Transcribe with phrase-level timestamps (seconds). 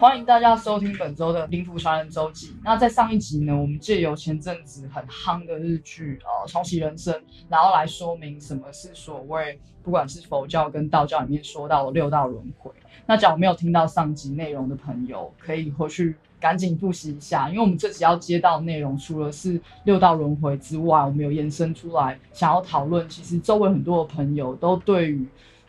[0.00, 2.46] 欢迎大家收听本周的《灵符传人周记》。
[2.62, 7.12] 那在上一集呢，我们借由前阵子很夯的日剧呃《重启人生》，
[7.48, 12.70] 然后来说明什么是所谓不管是佛教跟道教里面说到的六道轮回。
[13.06, 25.26] 那假如没有听到上集内容的朋友，可以回去赶紧复习一下，因为我们这集要接到内容，除了是六道轮回之外，我们有延伸出来想要讨论，其实周围很多的朋友都对于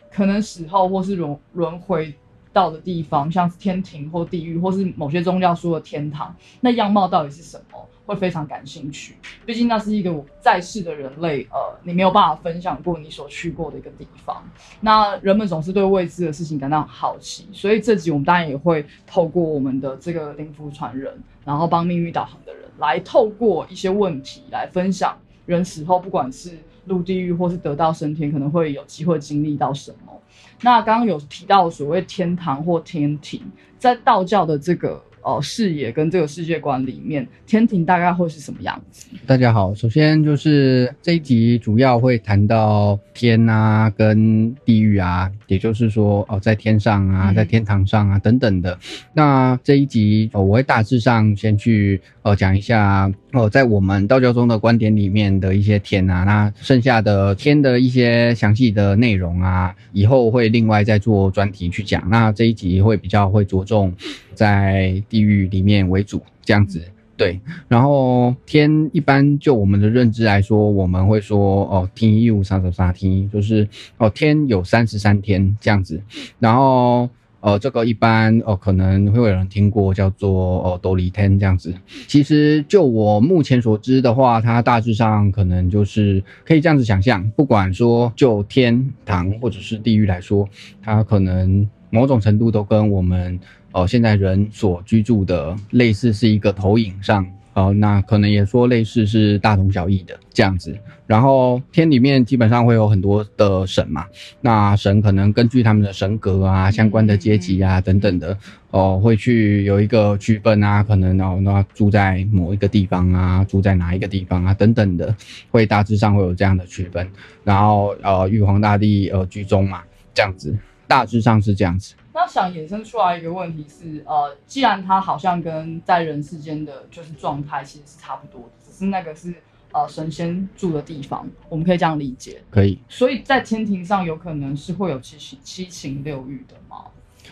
[0.08, 2.14] 可能死后或是轮轮回。
[2.52, 7.78] 到的地方，像是天庭或地狱，或是某些宗教说的天堂，那样貌到底是什么？
[8.06, 9.14] 会非常感兴趣。
[9.46, 14.42] 毕竟那是一个在世的人类，呃，你没有办法分享过你所去过的一个地方。
[14.80, 30.20] 那人们总是对未知的事情感到好奇，所以这集我们当然也会透过我们的这个灵符传人，然后帮命运导航的人，来透过一些问题来分享人死后，不管是入地狱或是得到升天，可能会有机会经历到什么。
[30.62, 33.42] 那刚刚有提到所谓天堂或天庭，
[33.78, 39.06] 在道教的这个呃视野跟这个世界观里面，天庭大概会是什么样子？
[39.26, 48.78] 大家好，首先就是这一集主要会谈到天啊跟地狱啊，也就是说哦在天上啊，在天堂上啊等等的。
[49.12, 53.10] 那这一集哦，我会大致上先去呃讲一下。
[53.32, 62.02] 哦，在我们道教中的观点里面的一些天啊，那剩下的天的一些详细的内容啊，以后会另外再做专题去讲。
[62.10, 63.94] 那这一集会比较会着重
[64.34, 66.82] 在地狱里面为主，这样子
[67.16, 67.40] 对。
[67.68, 76.02] 然后天一般就我们的认知来说，我们会说哦，天一五三十三天，就是哦天有三十三天这样子。
[76.38, 77.08] 然后。
[77.42, 81.74] 呃，这个一般哦，可能会有人听过叫做哦，多利天这样子。
[82.06, 90.46] 其实就我目前所知的话，它大致上可能就是可以这样子想象，不管说就天堂或者是地狱来说，
[90.82, 93.40] 它可能某种程度都跟我们
[93.72, 97.26] 哦现在人所居住的类似，是一个投影上。
[97.52, 100.74] 哦，那可能也说类似是大同小异的这样子。
[101.08, 104.06] 然后天里面基本上会有很多的神嘛，
[104.40, 108.38] 那神可能根据他们的神格啊、相关的阶级啊等等的，
[108.70, 115.12] 哦，会去有一个区分啊，可能哦，那住在某一个地方啊，住在哪一个地方啊等等的，
[115.50, 117.06] 会大致上会有这样的区分。
[117.42, 119.82] 然后呃，玉皇大帝呃居中嘛，
[120.14, 120.56] 这样子，
[120.86, 121.94] 大致上是这样子。
[122.12, 129.32] 那想衍生出来一个问题是，呃，既然它好像跟在人世间的就是状态其实是差不多的，只是那个是
[129.72, 132.42] 呃神仙住的地方，我们可以这样理解。
[132.50, 132.78] 可以。
[132.88, 136.78] 所以在天庭上有可能是会有七情七情六欲的吗？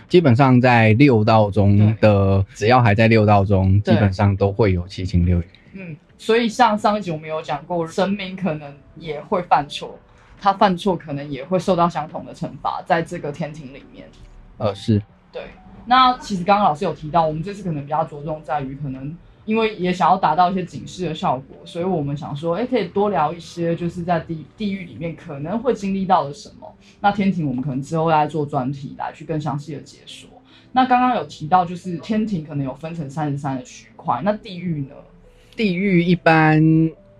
[0.08, 5.44] 基本上在六道中的，只要还在六道中，基本上都会有七情六欲。
[5.72, 9.98] 嗯，所以像上一集我们有讲过，神明可能也会犯错，
[10.40, 14.08] 他犯错可能也会受到相同的惩罚，在这个天庭里面。
[14.58, 15.02] 呃，是
[15.32, 15.42] 对。
[15.86, 26.70] 那其实刚刚老师有提到，我们这次可能比较着重在于，可能因为也想要达到一些警示的效果，所以我们想说，哎，可以多聊一些，就是在地地狱里面可能会经历到的什么。
[27.00, 30.28] 那天庭我们可能之后来做专题来去更详细的解说。
[30.72, 34.94] 那刚刚有提到，就是天庭可能有分成三十三的区块，那地狱呢？
[35.56, 36.62] 地狱一般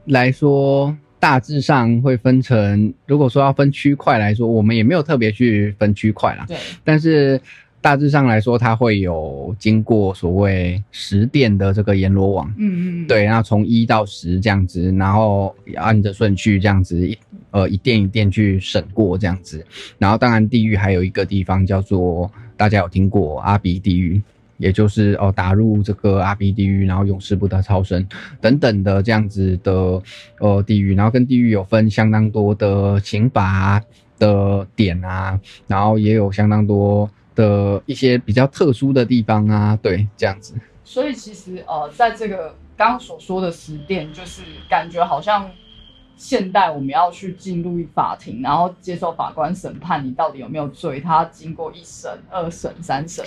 [0.04, 0.94] 来说。
[1.20, 6.44] 大致上会分成，如果说要分区块来说，我们也没有特别去分区块啦。
[6.46, 6.56] 对。
[6.84, 7.40] 但是
[7.80, 12.52] 大致上来说，它会有经过所谓十殿的这个阎罗王。
[12.56, 13.06] 嗯嗯。
[13.06, 17.18] 对，然后从一到十这样子，然后按着顺序这样子一
[17.50, 19.64] 呃一殿一殿去审过这样子。
[19.98, 24.22] 然后当然地狱还有一个地方叫做大家有听过阿鼻地狱。
[24.58, 28.06] 也就是哦，打入这个阿鼻地狱，然后永世不得超生
[28.40, 30.02] 等等的这样子的
[30.40, 33.80] 呃地狱，然后跟地狱有分相当多的刑罚
[34.18, 40.54] 的点啊，然后也有相当多的一些比较特殊的地方啊，对，这样子。
[40.84, 45.48] 所以其实呃，在这个刚刚所说的十殿，就是感觉好像
[46.16, 53.24] 现代我们要去进入法庭，然后接受法官审判你到底有没有罪，他经过一审、二审、三审。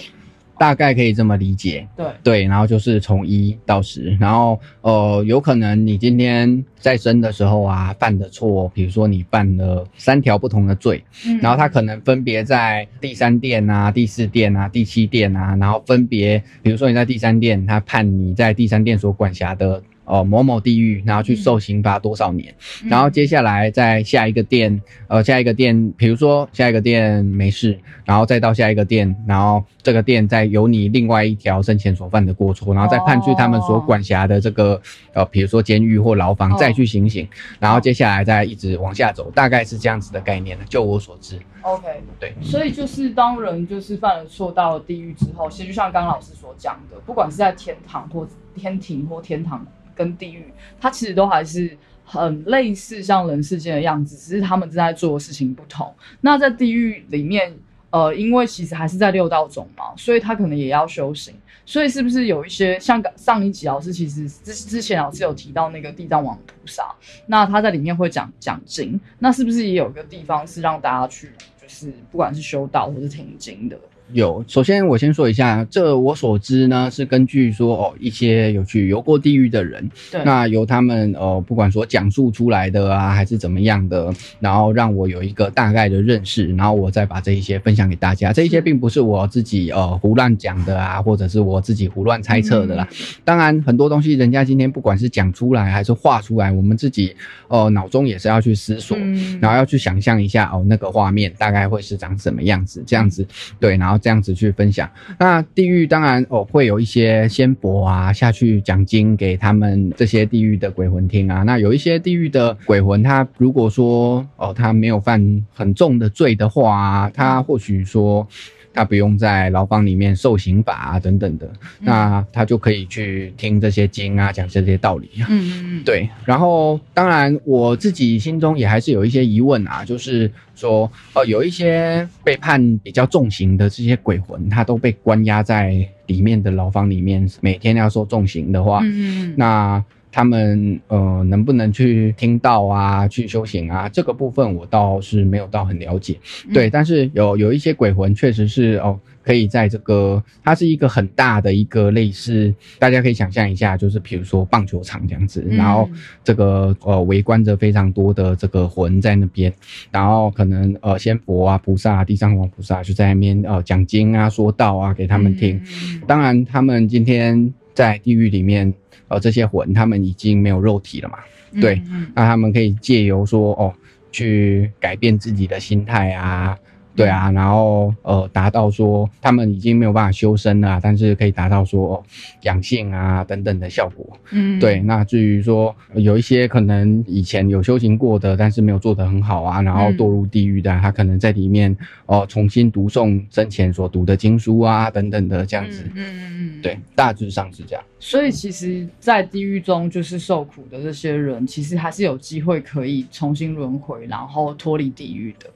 [0.57, 2.05] 大概可以这么理解，对。
[2.23, 11.03] 对，然后就是从一到十，然后呃，有可能你今天在生的时候啊犯的错，比如说你犯了三条不同的罪，
[11.41, 19.81] 然后他可能分别在第三殿啊、第四殿啊、第七殿啊，然后分别，比如说你在第三殿，他判你在第三殿所管辖的。
[20.11, 22.53] 呃某某地狱，然后去受刑罚多少年，
[22.89, 34.81] 然后接下来在下一个店，呃下一个店，比如说下一个店没事，然后再到下一个店，然后这个店再有你另外一条生前所犯的过错，然后再判去他们所管辖的这个
[35.13, 36.57] 呃比如说监狱或牢房，哦。
[36.59, 37.25] 再去行刑，
[37.59, 41.87] 然后接下来再一直往下走，大概是这样子的概念的，就我所知，OK，
[42.19, 42.33] 对。
[42.41, 49.65] 所以就是当人就是犯了错到了地狱之后，其实就像刚刚老师所讲的，不管是在天堂或天庭或天堂
[50.01, 50.45] 跟地狱，
[50.79, 55.93] 它其实都还是很类似像人世间的样子，只是他们正在做的事情不同。
[56.21, 57.53] 那在地狱里面，
[57.91, 61.35] 呃，因为其实还是在六道中嘛，所以他可能也要修行。
[61.63, 66.93] 所以是不是有一些像上一集老师其实之之前老师有提到那个地藏王菩萨，
[67.27, 71.31] 那他在里面会讲讲经，那是不是也有一个地方是让大家去，
[71.61, 73.79] 就是不管是修道或是听经的？
[74.13, 88.33] 有，首先我先说一下，这我所知呢是根据说哦一些有去游过地狱的人，对，那由他们呃不管说讲述出来的啊还是怎么样的，然后让我有一个大概的认识，然后我再把这一些分享给大家。
[88.33, 92.87] 这一些并不是我自己呃胡乱讲的啊，或者是我自己胡乱猜测的啦。
[93.23, 97.15] 当然很多东西人家今天不管是讲出来还是画出来，我们自己
[97.47, 98.97] 呃脑中也是要去思索。
[98.99, 103.25] 嗯然后要去想象一下哦，那个画面大概会是长什么样子，这样子
[103.59, 104.89] 对，然后这样子去分享。
[105.19, 111.43] 那地狱当然哦，会有一些仙伯啊下去讲经给他们这些地狱的鬼魂听啊。
[111.43, 118.27] 那有一些地狱的鬼魂，他如果说哦他没有犯很重的罪的话，他或许说。
[118.73, 125.27] 他不用在牢房里面受刑罚啊，等等的，那他就可以去听这些经啊，讲这些道理啊。
[125.29, 143.87] 嗯嗯嗯，对，然后当然我自己心中也还是有一些疑问啊，就是说，呃，有一些被判比较重刑的这些鬼魂，他都被关押在里面的牢房里面，每天要受重刑的话，嗯嗯嗯，那他们呃能不能去听到啊，去修行啊？
[143.89, 146.17] 这个部分我倒是没有到很了解。
[146.47, 155.89] 嗯对，但是有有一些鬼魂确实是哦，可以在这个它是一个很大的一个类似，大家可以想象一下，就是比如说棒球场这样子，嗯然后
[156.23, 159.53] 这个呃围观着非常多的这个魂在那边，
[159.91, 165.61] 然后可能呃仙佛啊、菩萨、地藏王菩萨就在那边呃讲经啊、说道啊给他们听。
[166.05, 168.73] 当然，他们今天在地狱里面，
[169.07, 171.19] 呃，这些魂他们已经没有肉体了嘛，
[171.51, 171.85] 嗯对嗯。
[171.91, 173.73] 嗯那他们可以借由说哦，
[174.11, 176.57] 去改变自己的心态啊，
[176.95, 182.03] 对啊，然后呃，达到说他们已经没有办法修身了啊，但是可以达到说哦
[182.41, 184.05] 养性啊等等的效果。
[184.31, 195.83] 嗯，对，那至于说呃有一些可能以前有修行过的，但是没有做得很好啊，然后嗯堕入地狱的啊，他可能在里面哦重新读诵生前所读的经书啊等等的这样子。
[195.95, 197.83] 嗯嗯嗯嗯，对，大致上是这样。
[197.99, 205.49] 所以其实，在地狱中就是受苦的这些人，其实还是有机会可以重新轮回，然后脱离地狱的。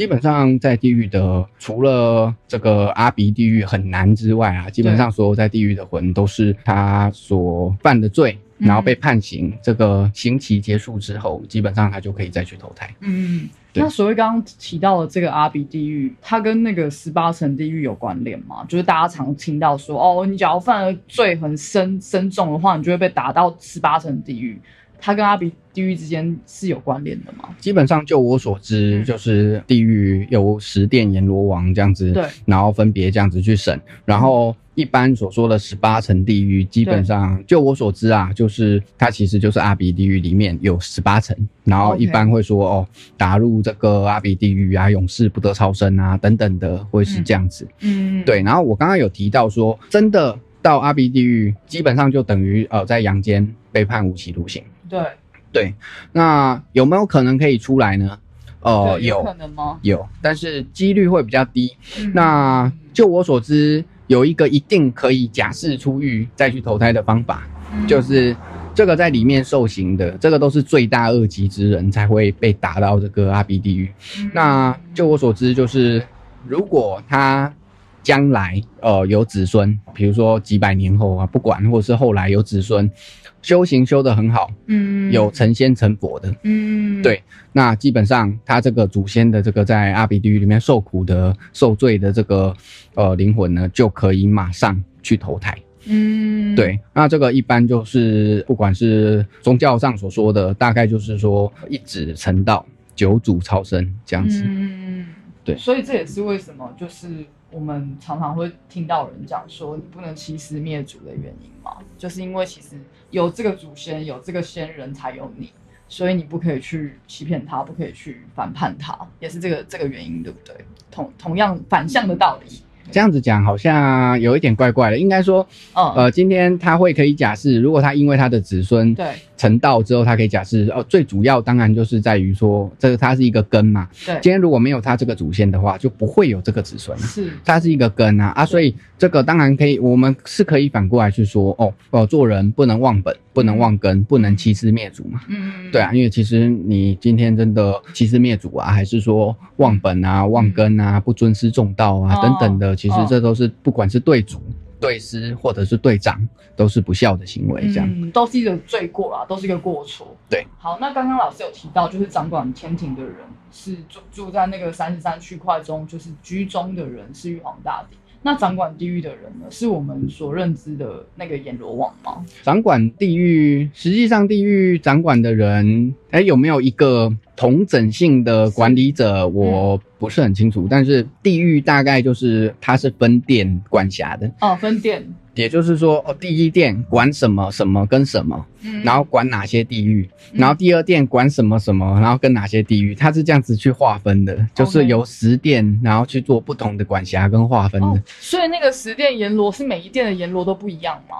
[0.00, 12.88] 基本上在地狱的，除了这个阿鼻地狱很难之外啊，基本上所有在地狱的魂都是他所犯的罪，嗯然后被判刑，这个刑期结束之后，基本上他就可以再去投胎。
[13.00, 18.64] 嗯，那所谓刚刚提到的这个阿鼻地狱，它跟那个十八层地狱有关联吗？
[18.66, 24.58] 就是大家常听到说，哦，你只要犯了罪很深深重的话，你就会被打到十八层地狱。
[25.00, 27.48] 它跟阿比地狱之间是有关联的吗？
[27.58, 47.66] 基本上就我所知，嗯就是地狱有十殿阎罗王这样子，对，然后分别这样子去审，然后一般所说的十八层地狱，基本上就我所知啊，就是它其实就是阿鼻地狱里面有十八层，然后 OK 一般会说哦，打入这个阿鼻地狱啊，永世不得超生啊等等的，会是这样子。
[47.80, 54.62] 嗯，对，然后我刚刚有提到说，真的到阿鼻地狱，基本上就等于呃在阳间被判无期徒刑。
[54.90, 55.00] 对，
[55.52, 55.74] 对，
[56.12, 58.18] 那有没有可能可以出来呢？
[58.62, 59.78] 呃，有有可能吗？
[59.80, 61.74] 有，但是几率会比较低。
[61.98, 68.36] 嗯那就我所知，有一个一定可以假释出狱再去投胎的方法，嗯就是
[68.74, 73.90] 这个在里面受刑的，这个都是罪大恶极之人才会被打到这个阿鼻地狱。
[74.18, 76.02] 嗯那就我所知，就是
[76.46, 77.50] 如果他
[78.02, 82.90] 将来呃有子孙，比如说几百年后啊，不管，或者是后来有子孙，
[83.42, 92.54] 修行修得很好，嗯有成仙成佛的，嗯对那基本上他这个祖先的这个在阿鼻地狱里面受苦的、受罪的这个
[92.94, 95.56] 呃灵魂呢，就可以马上去投胎。
[95.86, 102.64] 嗯对，那这个一般就是不管是宗教上所说的，大概就是说一指成道、
[102.94, 104.44] 九祖超生这样子。
[104.46, 105.06] 嗯，
[105.42, 107.08] 对所以这也是为什么就是
[107.50, 112.76] 我们常常会听到人讲说，你不能欺师灭祖的原因嘛，就是因为其实
[113.10, 115.50] 有这个祖先，有这个先人，才有你，
[115.88, 120.54] 所以你不可以去欺骗他，不可以去反叛他，也是这个这个原因，对不对？
[120.90, 122.62] 同同样反向的道理。
[122.92, 124.98] 这样子讲好像有一点怪怪的。
[124.98, 130.70] 应该说，嗯，呃，今天他会可以假释，如果他因为他的子孙对成道之后，他可以假释。
[130.74, 133.88] 哦，最主要当然就是在于说，这个它是一个根嘛。
[134.04, 137.02] 对，今天如果没有他这个祖先的话，就不会有这个子孙了。
[137.02, 145.22] 是它是一个根啊啊，所以这个当然可以，我们是可以反过来去说，哦哦，做人不能忘本，不能忘根，不能欺师灭祖嘛。
[145.28, 154.38] 嗯嗯，对啊，因为其实你今天真的欺师灭祖啊，还是说忘本啊、忘根啊、不尊师重道啊、哦等等的，其实哦这都是不管是对祖、
[154.80, 157.70] 对师或者是对长，都是不孝的行为。
[157.72, 160.16] 这样，嗯，都是一个罪过啦，都是一个过错。
[160.28, 163.14] 对，好，那刚刚老师有提到，就是掌管天庭的人
[163.52, 167.96] 是住住在那个三十三区块中，就是居中的人是玉皇大帝。
[168.22, 172.24] 那掌管地狱的人呢，是我们所认知的那个阎罗王吗？
[172.42, 179.26] 掌管地狱，实际上地狱掌管的人，哎，有没有一个同整性的管理者？
[179.28, 184.30] 我不是很清楚，但是地狱大概就是它是分店管辖的。
[184.40, 185.06] 哦，分店。
[185.40, 201.16] 也就是说，哦，第一殿管什么什么跟什么，嗯然后管哪些地域，嗯然后第二殿管什么什么，然后跟哪些地域，它是这样子去划分的，就是由十殿然后去做不同的管辖跟划分哦的，，所以那个十殿阎罗是每一殿的阎罗都不一样吗？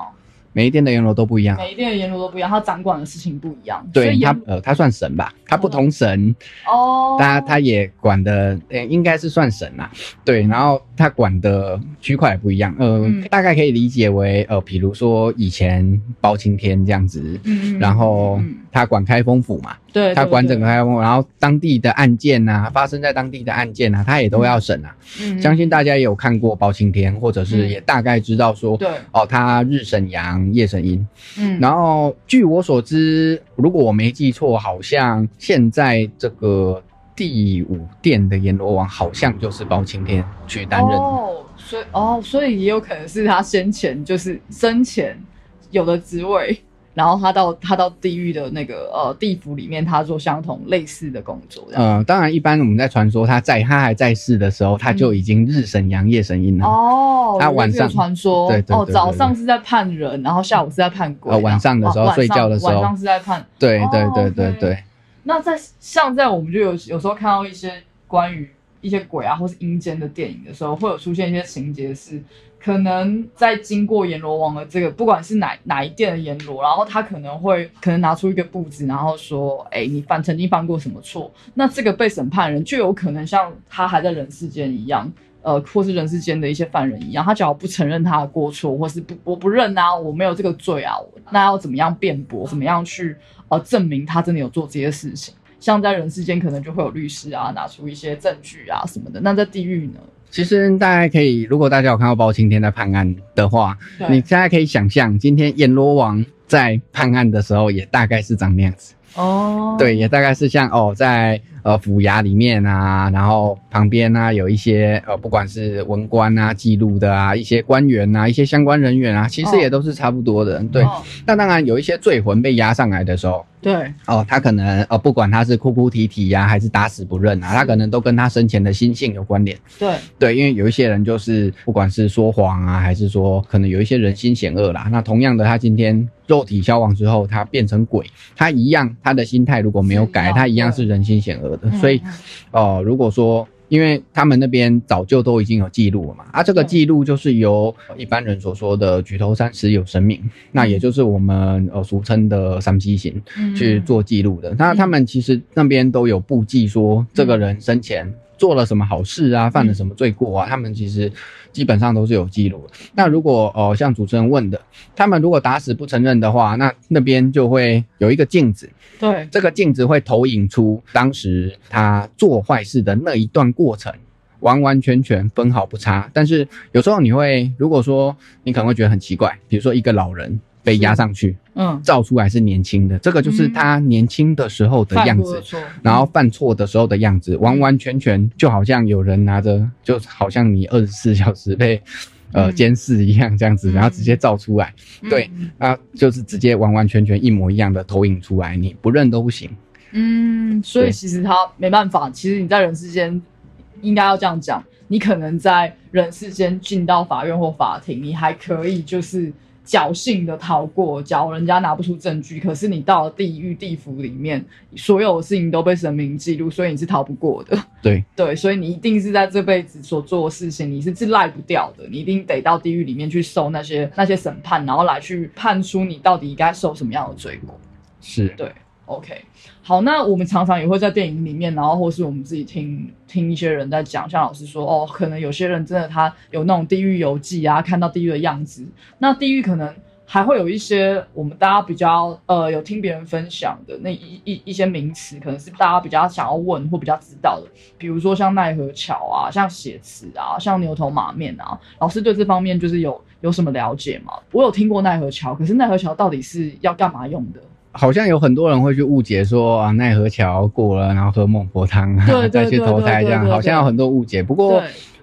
[0.53, 1.57] 每一殿的阎罗都不一样。
[1.57, 3.81] 每一殿的阎罗都不一样，他掌管的事情不一样。
[3.95, 6.33] 所对以阎它呃，他算神吧，它不同神，
[6.65, 9.91] 哦，他他也管的，呃，应该是算神啦。
[10.25, 24.95] 对，然后他管的区块也不一样，呃，嗯大概可以理解为，呃，比如说以前包青天这样子，嗯，嗯然后嗯他管开封府嘛，对，他管整个然后当地的案件呐、发生在当地的案件呐、他也都要审啊。
[25.21, 31.07] 嗯相信大家也有看过包青天，或者是嗯也大概知道说，对，哦，他日审阳，夜审阴。
[31.39, 36.83] 嗯，然后据我所知，如果我没记错，好像现在这个
[37.17, 40.99] 第五殿的阎罗王好像就是包青天去担任。
[40.99, 45.19] 哦，所以哦，所以也有可能是他先前就是生前
[45.71, 46.59] 有的职位，
[46.93, 51.67] 然后他到他到地狱的那个呃地府里面，他做相同类似的工作。
[51.73, 56.67] 呃，当然，一般我们在传说他在他还在世的时候，他就已经日神阳，夜神阴了。
[56.67, 63.41] 哦，他晚上传说，哦，早上是在判人，然后下午是在判鬼，呃晚上的时候哦睡觉的时候晚上是在判。
[63.41, 64.79] 哦对对对对对。
[65.23, 67.73] 那在像在我们就有有时候看到一些
[68.09, 72.21] 关于一些鬼啊或是阴间的电影的时候，会有出现一些情节是，
[72.63, 81.33] 可能在经过阎罗王的这个，不管是哪哪一殿的阎罗，然后他可能会可能拿出一个簿子，然后说，哎，你犯曾经犯过什么错？
[81.55, 85.11] 那这个被审判人就有可能像他还在人世间一样。
[85.43, 90.95] 呃，或是人世间的一些犯人一样，他只要不承认他的过错，或是不我不认啊，我没有这个罪啊，
[91.31, 92.47] 那要怎么样辩驳？
[92.47, 93.17] 怎么样去
[93.49, 95.35] 呃证明他真的有做这些事情？
[95.59, 99.19] 像在人世间可能就会有律师啊，拿出一些证据啊什么的。
[99.23, 100.01] 那在地狱呢？
[100.31, 103.77] 其实大家可以，如果大家有看到包青天在判案的话，
[104.09, 108.95] 你现在可以想象，今天阎罗王在判案的时候，也大概是长那样子。
[109.17, 120.63] 哦，对，也大概是像哦，在呃府衙里面啊，然后旁边啊有一些呃，不管是文官啊、记录的啊，一些官员啊，一些相关人员啊，其实哦也都是差不多的。
[120.65, 123.75] 对，哦那当然有一些罪魂被押上来的时候，对，
[124.07, 129.57] 哦，他可能呃，不管他是哭哭啼啼呀，还是打死不认啊，他可能都跟他生前的心性有关联。
[129.79, 134.89] 对，对，因为有一些人就是不管是说谎啊，还是说可能有一些人心险恶啦。
[134.91, 141.50] 那同样的，他今天肉体消亡之后，他变成鬼，他一样，他的心态如果没有改，他一样是人心险恶
[141.81, 142.13] 所以嗯。
[142.53, 153.55] 哦、如果说因为他们那边早就都已经有记录了嘛，啊，这个记录就是由一般人所说的举头三尺有神明，那也就是我们呃俗称的三七行嗯。
[153.55, 154.53] 去做记录的。
[154.59, 161.13] 那他们其实那边都有布记说这个人生前做了什么好事啊，犯了什么罪过啊，他们其实
[161.53, 162.73] 基本上都是有记录的。
[162.95, 164.59] 那如果哦、呃像主持人问的，
[164.97, 173.93] 他们如果打死不承认的话，那那边就会有一个镜子，对，这个镜子会投影出当时他做坏事的那一段过程，
[174.41, 176.11] 完完全全分毫不差。
[176.15, 185.43] 但是有时候你会，如果说你可能会觉得很奇怪，比如说一个老人被压上去，嗯，照出来是年轻的，这个就是他年轻的时候的样子
[185.83, 191.81] 然后犯错的时候的样子，完完全全就好像有人拿着，就好像你二十四小时被
[192.33, 192.55] 呃嗯。
[192.55, 193.75] 监视一样这样子，嗯。
[193.75, 194.73] 然后直接照出来。
[195.09, 199.51] 对嗯啊，就是直接完完全全一模一样的投影出来，你不认都不行。
[199.93, 203.21] 嗯，所以其实他没办法，其实你在人世间
[203.81, 209.33] 应该要这样讲，你可能在人世间进到法院或法庭，你还可以就是
[209.71, 217.57] 侥幸的逃过，假如人家拿不出证据，可是你到了地狱地府里面，所有的事情都被神明记录，所以你是逃不过的。
[217.81, 227.57] 对 对，所以你一定是在这辈子所做的事情，你是是赖不掉的，你一定得到地狱里面去受那些那些审判，然后来去判出你到底该受什么样的罪过。
[228.01, 228.51] 是，对
[228.87, 229.15] ，OK，
[229.71, 238.67] 好，那我们常常也会在电影里面，然后或是我们自己听听一些人在讲，像老师说，哦，可能有些人真的他有那种地狱游记啊，看到地狱的样子，
[238.99, 239.73] 那地狱可能
[240.05, 247.47] 还会有一些我们大家比较呃有听别人分享的那一一一些名词，可能是大家比较想要问或比较知道的，
[247.79, 254.15] 比如说像奈何桥啊，像血池啊，像牛头马面啊，老师对这方面就是有有什么了解吗？
[254.33, 257.41] 我有听过奈何桥，可是奈何桥到底是要干嘛用的？
[257.73, 261.97] 好像有很多人会去误解说啊，奈何桥过了，然后喝孟婆汤，
[262.31, 264.23] 再去投胎这样，好像有很多误解。
[264.23, 264.63] 不过，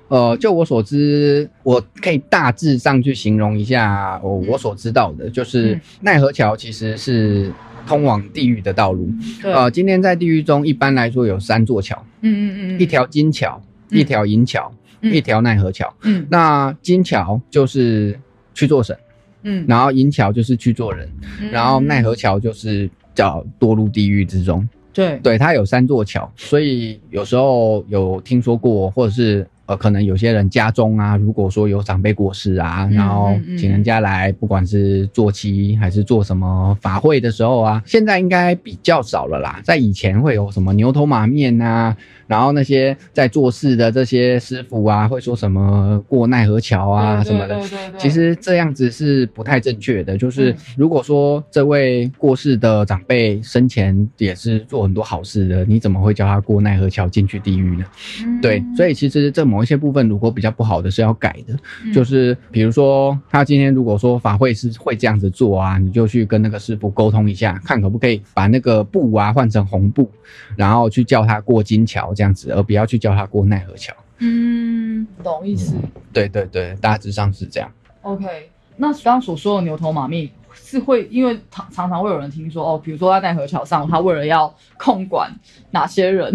[0.10, 5.82] 呃，就我所知，我可以大致上去形容一下我我所知道的，就是嗯。
[6.02, 7.52] 奈何桥其实是
[7.86, 9.10] 通往地狱的道路。
[9.42, 14.00] 对，呃，今天在地狱中一般来说有三座桥，嗯嗯嗯，一条金桥，嗯。
[14.00, 14.72] 一条银桥，
[15.02, 15.14] 嗯。
[15.14, 15.94] 一条奈何桥。
[16.04, 16.26] 嗯。
[16.30, 18.18] 那金桥就是
[18.54, 18.98] 去做神，
[19.44, 21.10] 嗯，然后银桥就是去做人，
[21.42, 21.52] 嗯。
[21.52, 24.68] 然后奈何桥就是叫堕入地狱之中。
[24.94, 25.18] 对。
[25.20, 39.60] 对，它有三座桥，所以有时候有听说过，或者是呃，可能有些人家中啊，如果说有长辈过世啊，嗯然后请人家来，不管是做七还是做什么法会的时候啊，现在应该比较少了啦。
[39.64, 41.96] 在以前会有什么牛头马面啊，
[42.28, 47.60] 然后那些在做事的这些师傅啊，会说什么过奈何桥啊什么的。
[47.98, 57.86] 其实这样子是不太正确的，就是嗯如果说这位过世的长辈生前也是做很多好事的，你怎么会叫他过奈何桥进去地狱呢？
[58.24, 70.12] 嗯对，所以其实这某一些部分如果比较不好的是要改的，嗯就是比如说他今天如果说法会是会这样子做啊，你就去跟那个师傅沟通一下，看可不可以把那个布啊换成红布，
[70.56, 73.92] 然后去叫他过金桥这样子，而不要去叫他过奈何桥。
[74.20, 75.74] 嗯，懂意思。
[76.14, 77.68] 对对对，大致上是这样。
[78.04, 85.32] OK，那刚刚所说的牛头马面是会，因为常常常会有人听说哦，比如说在奈何桥上，他为了要控管
[85.72, 86.32] 哪些人，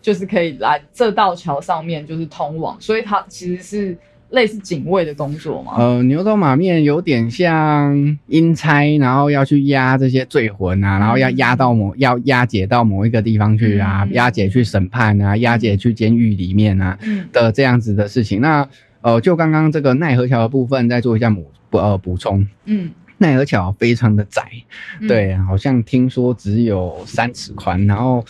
[0.00, 3.98] 就是可以来这道桥上面就是通往，所以它其实是
[4.30, 5.74] 类似警卫的工作嘛。
[5.76, 18.40] 呃，牛头马面有点像阴差，然后要去押这些罪魂啊，然后要押到某要押解到某一个地方去啊，嗯押解去审判啊，押解去监狱里面啊嗯的这样子的事情。
[18.40, 18.66] 那
[19.02, 22.46] 呃，就刚刚这个奈何桥的部分，再做一下补补呃补充。
[22.66, 24.42] 嗯，奈何桥非常的窄，
[25.00, 28.24] 嗯，对，好像听说只有三尺宽，然后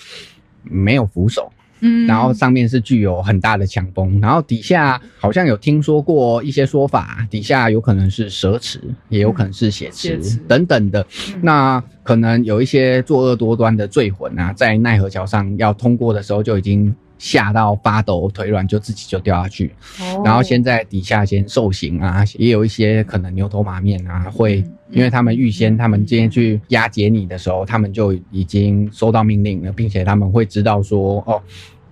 [0.62, 1.52] 没有扶手。
[1.80, 11.06] 嗯，然后上面是具有很大的强风，然后底下好像有听说过一些说法，底下有可能是蛇池，也有可能是血池、等等的。
[11.34, 11.40] 嗯。
[11.42, 19.70] 那可能有一些作恶多端的罪魂啊，在奈何桥上要通过的时候就已经吓到发抖、腿软，就自己就掉下去。
[20.00, 31.42] 哦然后先在底下先受刑啊，也有一些可能牛头马面啊，会嗯因为他们预先他们今天去押解你的时候，他们就已经收到命令了，并且他们会知道说哦，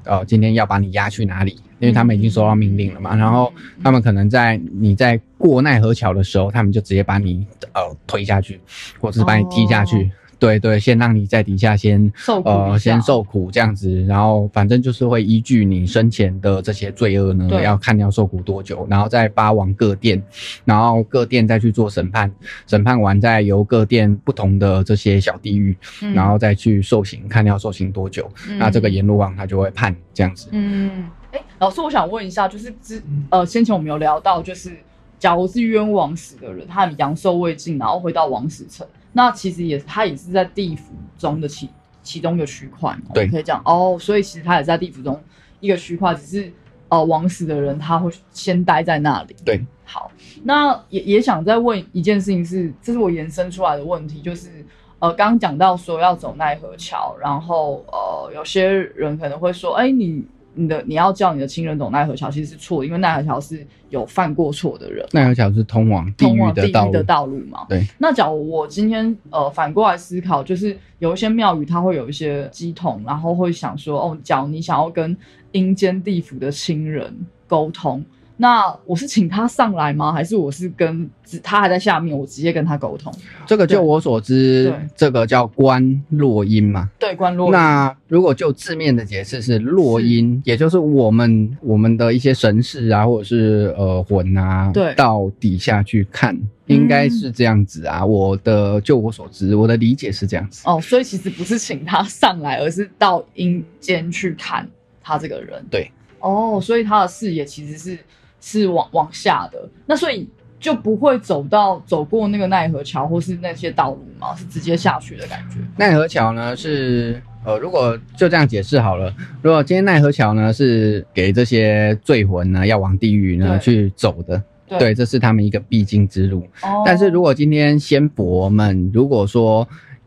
[0.04, 3.14] 呃，今天要把你押去哪里，因为他们已经收到命令了嘛。
[3.14, 3.52] 然后
[3.84, 8.58] 他们可能在你在过奈何桥的时候，他们就直接把你呃推下去，
[8.98, 10.10] 或者是把你踢下去。
[10.38, 17.64] 哦对对，先让你在底下先受苦呃，先受苦这样子，然后反正就是会依据你生前的这些罪恶呢，对。
[17.64, 20.22] 要看你要受苦多久，然后再发往各殿，
[20.64, 22.30] 然后各殿再去做审判，
[22.68, 26.14] 审判完再由各殿不同的这些小地狱，嗯。
[26.14, 30.48] 然后再去受刑，看你要受刑多久，那这个阎罗王他就会判这样子。
[30.52, 34.70] 嗯，哎，老师，我想问一下，就是之呃，先前我们有聊到，就是
[35.18, 38.86] 假如是冤枉死的人，他阳寿未尽，然后回到枉死城，
[39.18, 41.68] 那其实也它也是在地府中的其
[42.04, 45.20] 其中一个区块嘛，对可以讲哦，所以其实它也在地府中
[45.58, 46.52] 一个区块，只是
[46.88, 49.34] 呃枉死的人他会先待在那里。
[49.44, 50.08] 对，好，
[50.44, 54.64] 那也也想再问一件事情是，这是我延伸出来的问题，就是
[55.00, 60.24] 呃，刚刚讲到说要走奈何桥，然后呃，有些人可能会说，哎，你
[60.58, 65.06] 你的你要叫你的亲人走奈何桥，其实是错，因为奈何桥是有犯过错的人。
[65.12, 67.64] 奈何桥是通往地狱的道路，的道路嘛。
[67.68, 67.86] 对。
[67.98, 75.16] 那假如我今天呃反过来思考，就是有一些庙宇它会有一些鸡桶，然后会想说，哦，假如你想要跟
[75.52, 77.14] 阴间地府的亲人
[77.46, 78.04] 沟通，
[78.40, 80.12] 那我是请他上来吗？
[80.12, 83.12] 还是我是跟只他还在下面，我直接跟他沟通？
[83.44, 86.88] 这个就我所知，这个叫观落阴嘛。
[87.00, 98.06] 对，观落那如果就字面的解释是落阴，也就是我们我们的一些神识啊，或者是呃魂啊，对到底下去看，应该是这样子啊。
[98.06, 100.62] 我的就我所知，我的理解是这样子。
[100.64, 104.64] 哦，所以其实不是请他上来，而是到阴间去看
[105.02, 105.60] 他这个人。
[105.68, 107.98] 对，哦，所以他的视野其实是
[108.40, 110.28] 是往往下的，那所以
[110.60, 115.56] 就不会走到走过那个奈何桥或是那些道路嘛，是直接下去的感觉。
[115.76, 126.40] 奈何桥呢是呃，如果就这样解释好了，如果今天奈何桥呢是给这些罪魂呢要往地狱呢去走的，对对，这是他们一个必经之路。
[126.62, 129.66] 哦，但是如果今天仙佛们如果说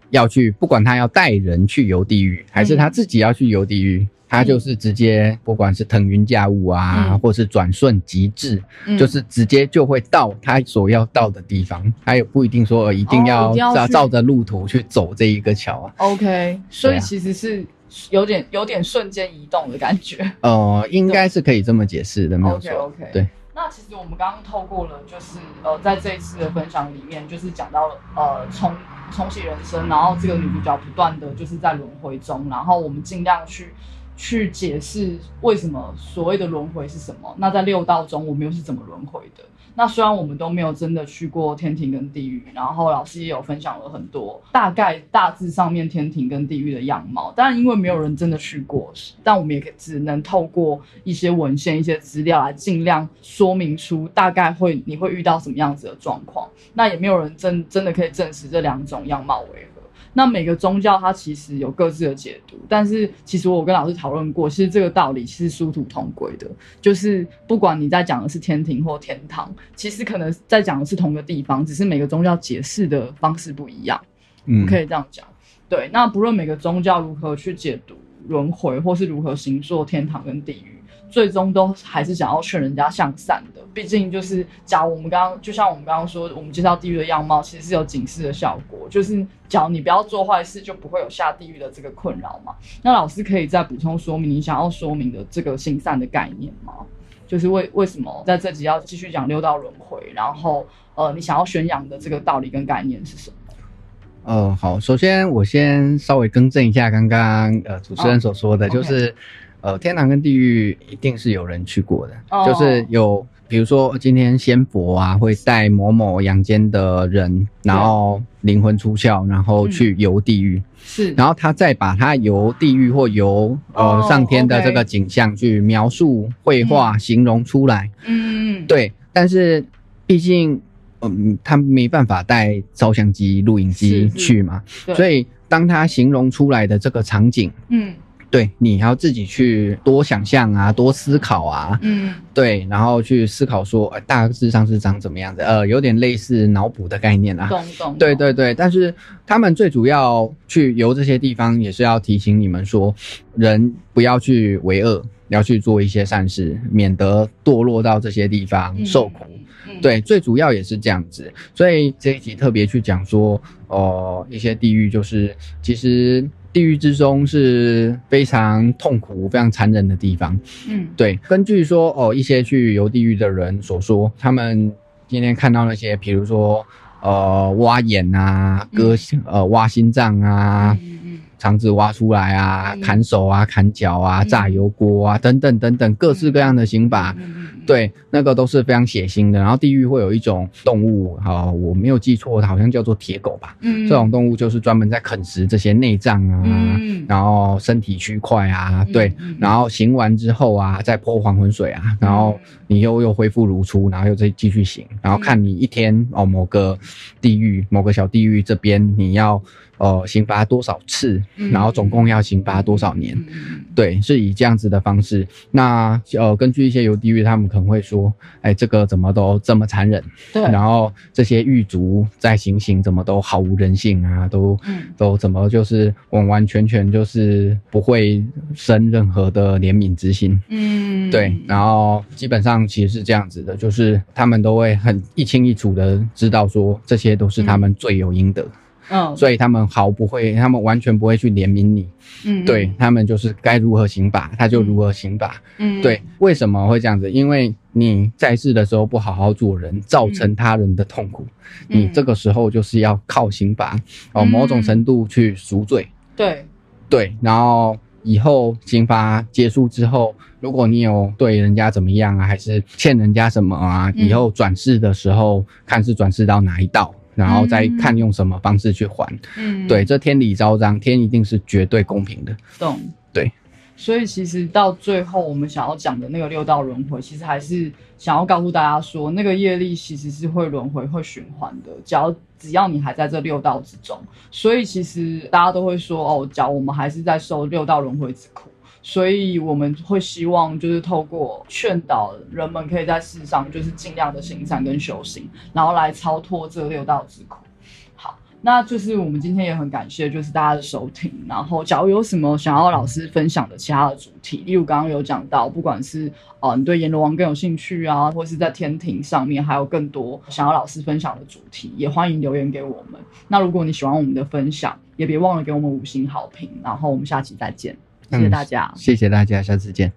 [0.09, 15.93] 要去，不管他要带人去游地狱，还是他自己要去游地狱，他就是直接不管是腾云驾雾啊，嗯或是转瞬即至，嗯就是直接就会到他所要到的地方，他也不一定说呃一定哦要要照照着路途去走这一个桥啊。
[15.97, 17.65] OK，所以其实是
[18.09, 20.31] 有点有点瞬间移动的感觉。
[20.39, 22.71] 呃，应该是可以这么解释的，没有错。
[22.71, 23.27] OK，对。
[23.53, 28.73] 那其实我们刚刚透过了，就是呃，在这一次的分享里面，就是讲到了呃重
[29.11, 33.73] 重启人生，然后这个女主角不断的就是在轮回中，然后我们尽量去
[34.15, 37.33] 去解释为什么所谓的轮回是什么。
[37.37, 39.43] 那在六道中，我们又是怎么轮回的？
[39.73, 48.91] 那虽然我们都没有真的去过天庭跟地狱，然后老师也有分享了很多大概大致上面天庭跟地狱的样貌，当然因为没有人真的去过，
[49.23, 56.49] 但我们也可以只能透过一些文献、一些资料来尽量说明出大概会你会遇到什么样子的状况。
[56.73, 59.67] 那也没有人真真的可以证实这两种样貌为。
[60.13, 66.45] 那每个宗教它其实有各自的解读，但是其实我跟老师讨论过，其实这个道理其实殊途同归的，
[66.81, 73.99] 就是不管你在讲的是天庭或天堂，其实可能在讲的是同一个地方，只是每个宗教解释的方式不一样，
[74.45, 75.25] 嗯，可以这样讲。
[75.69, 77.95] 对，那不论每个宗教如何去解读
[78.27, 80.77] 轮回，或是如何形塑天堂跟地狱，
[81.11, 83.61] 最终都还是想要劝人家向善的。
[83.73, 92.55] 毕竟就是，假如我们刚刚就像我们刚刚说，我们介绍地狱的样貌，其实是有警示的效果，就是假如你不要做坏事，就不会有下地狱的这个困扰嘛。
[92.81, 96.73] 那老师可以再补充说明你想要说明的这个行善的概念吗？
[97.27, 103.35] 就是为为什么在这集要继续讲六道轮回，然后呃，你想要宣扬的这个道理跟概念是什么？
[104.23, 109.15] 呃，好，首先我先稍微更正一下刚刚呃主持人所说的，哦就是
[109.61, 112.45] 呃天堂跟地狱一定是有人去过的，哦。
[112.45, 119.71] 就是有比如说今天仙佛啊会带某某阳间的人，然后灵魂出窍，然后嗯。
[119.71, 129.63] 去游地狱，是，然后他再把他游地狱或游呃哦上天的这个景象去描述、绘画、形容出来，嗯，对，但是
[130.05, 130.61] 毕竟。
[131.03, 134.93] 嗯，他没办法带照相机、录影机去嘛，对。
[134.93, 137.91] 所以当他形容出来的这个场景，嗯
[138.31, 142.13] 对你还要自己去多想象啊，多思考啊，嗯。
[142.33, 147.47] 对，然后去思考说，呃，大致上是长怎么样子，呃，有点类似脑补的概念啊。
[147.49, 148.95] 懂懂，懂，对对对，但是
[149.27, 152.95] 他们最主要去游这些地方，也是要提醒你们说，
[153.35, 158.85] 人不要去为恶，要去做一些善事，免得堕落到这些地方嗯。
[158.85, 159.39] 受苦。，嗯
[159.81, 170.39] 对，最主要也是这样子，所以这一集特别去讲说，哦、一些地狱就是其实地狱之中是非常痛苦、非常残忍的地方。
[170.69, 174.71] 嗯对，根据说哦，一些去游地狱的人所说，他们
[175.07, 176.65] 今天看到那些，比如说
[177.01, 180.77] 呃挖眼啊、割心呃挖心脏啊。
[181.41, 182.81] 肠子挖出来啊，嗯。
[182.81, 184.27] 砍手啊，砍脚啊，嗯。
[184.27, 187.15] 炸油锅啊，等等等等，各式各样的刑罚。
[187.17, 189.39] 嗯嗯，对，那个都是非常血腥的。
[189.39, 193.55] 然后地狱会有一种动物，啊、我没有记错，好像叫做铁狗吧。
[193.61, 197.03] 嗯，这种动物就是专门在啃食这些内脏啊，嗯。
[197.07, 199.35] 然后身体区块啊，嗯对，嗯。
[199.39, 206.77] 然后行完之后啊，再泼黄浑水啊，然后你又又恢复如初，然后又再继续行，然后看你一天哦某个
[207.19, 209.41] 地狱某个小地狱这边你要
[209.81, 213.17] 呃刑罚多少次，嗯然后总共要刑罚多少年。
[213.73, 215.27] 对，是以这样子的方式。
[215.49, 220.03] 那呃，根据一些游地狱，他们可能会说，哎，这个怎么都这么残忍？
[220.33, 230.39] 对，然后这些狱卒在行刑怎么都毫无人性啊，都、嗯都怎么就是完完全全就是不会生任何的怜悯之心。
[230.49, 238.41] 嗯，对，然后基本上其实是这样子的，就是他们都会很一清一楚的知道说，这些都是他们罪有应得。
[238.43, 238.49] 嗯，
[239.15, 241.87] 所以他们毫不会，他们完全不会去怜悯你，
[242.25, 245.41] 嗯，对他们就是该如何刑罚他就如何刑罚。
[245.57, 247.09] 嗯，对，为什么会这样子？
[247.09, 251.25] 因为你在世的时候不好好做人，造成他人的痛苦，
[251.69, 251.81] 嗯。
[251.81, 253.79] 你这个时候就是要靠刑罚
[254.13, 254.27] 哦，嗯。
[254.27, 255.87] 某种程度去赎罪。
[256.15, 256.45] 对，
[256.89, 264.05] 对，然后以后刑罚结束之后，如果你有对人家怎么样啊，还是欠人家什么啊，嗯。
[264.05, 269.05] 以后转世的时候看是转世到哪一道，然后再嗯看用什么方式去还。
[269.37, 272.35] 嗯，对，这天理昭彰，天一定是绝对公平的。
[272.59, 272.79] 懂。
[273.13, 273.31] 对，
[273.75, 281.71] 所以其实到最后，我们想要讲的那个六道轮回，其实还是想要告诉大家说，那个业力其实是会轮回、会循环的。
[281.83, 288.50] 只要只要你还在这六道之中，所以其实大家都会说，哦，假如我们还是在受六道轮回之苦。
[288.83, 297.37] 所以我们会希望，就是透过劝导人们可以在世上，就是尽量的行善跟修行，然后来超脱这六道之苦。
[297.95, 301.13] 好，那就是我们今天也很感谢，就是大家的收听。
[301.27, 312.99] 然后，假如有什么想要老师分享的其他的主题，例如刚刚有讲到，不管是呃你对阎罗王更有兴趣啊，或是在天庭上面还有更多想要老师分享的主题，也欢迎留言给我们。
[313.27, 316.49] 那如果你喜欢我们的分享，也别忘了给我们五星好评。
[316.63, 317.77] 然后我们下期再见，
[318.11, 318.73] 谢谢大家。
[318.75, 319.91] 谢谢大家，下次见。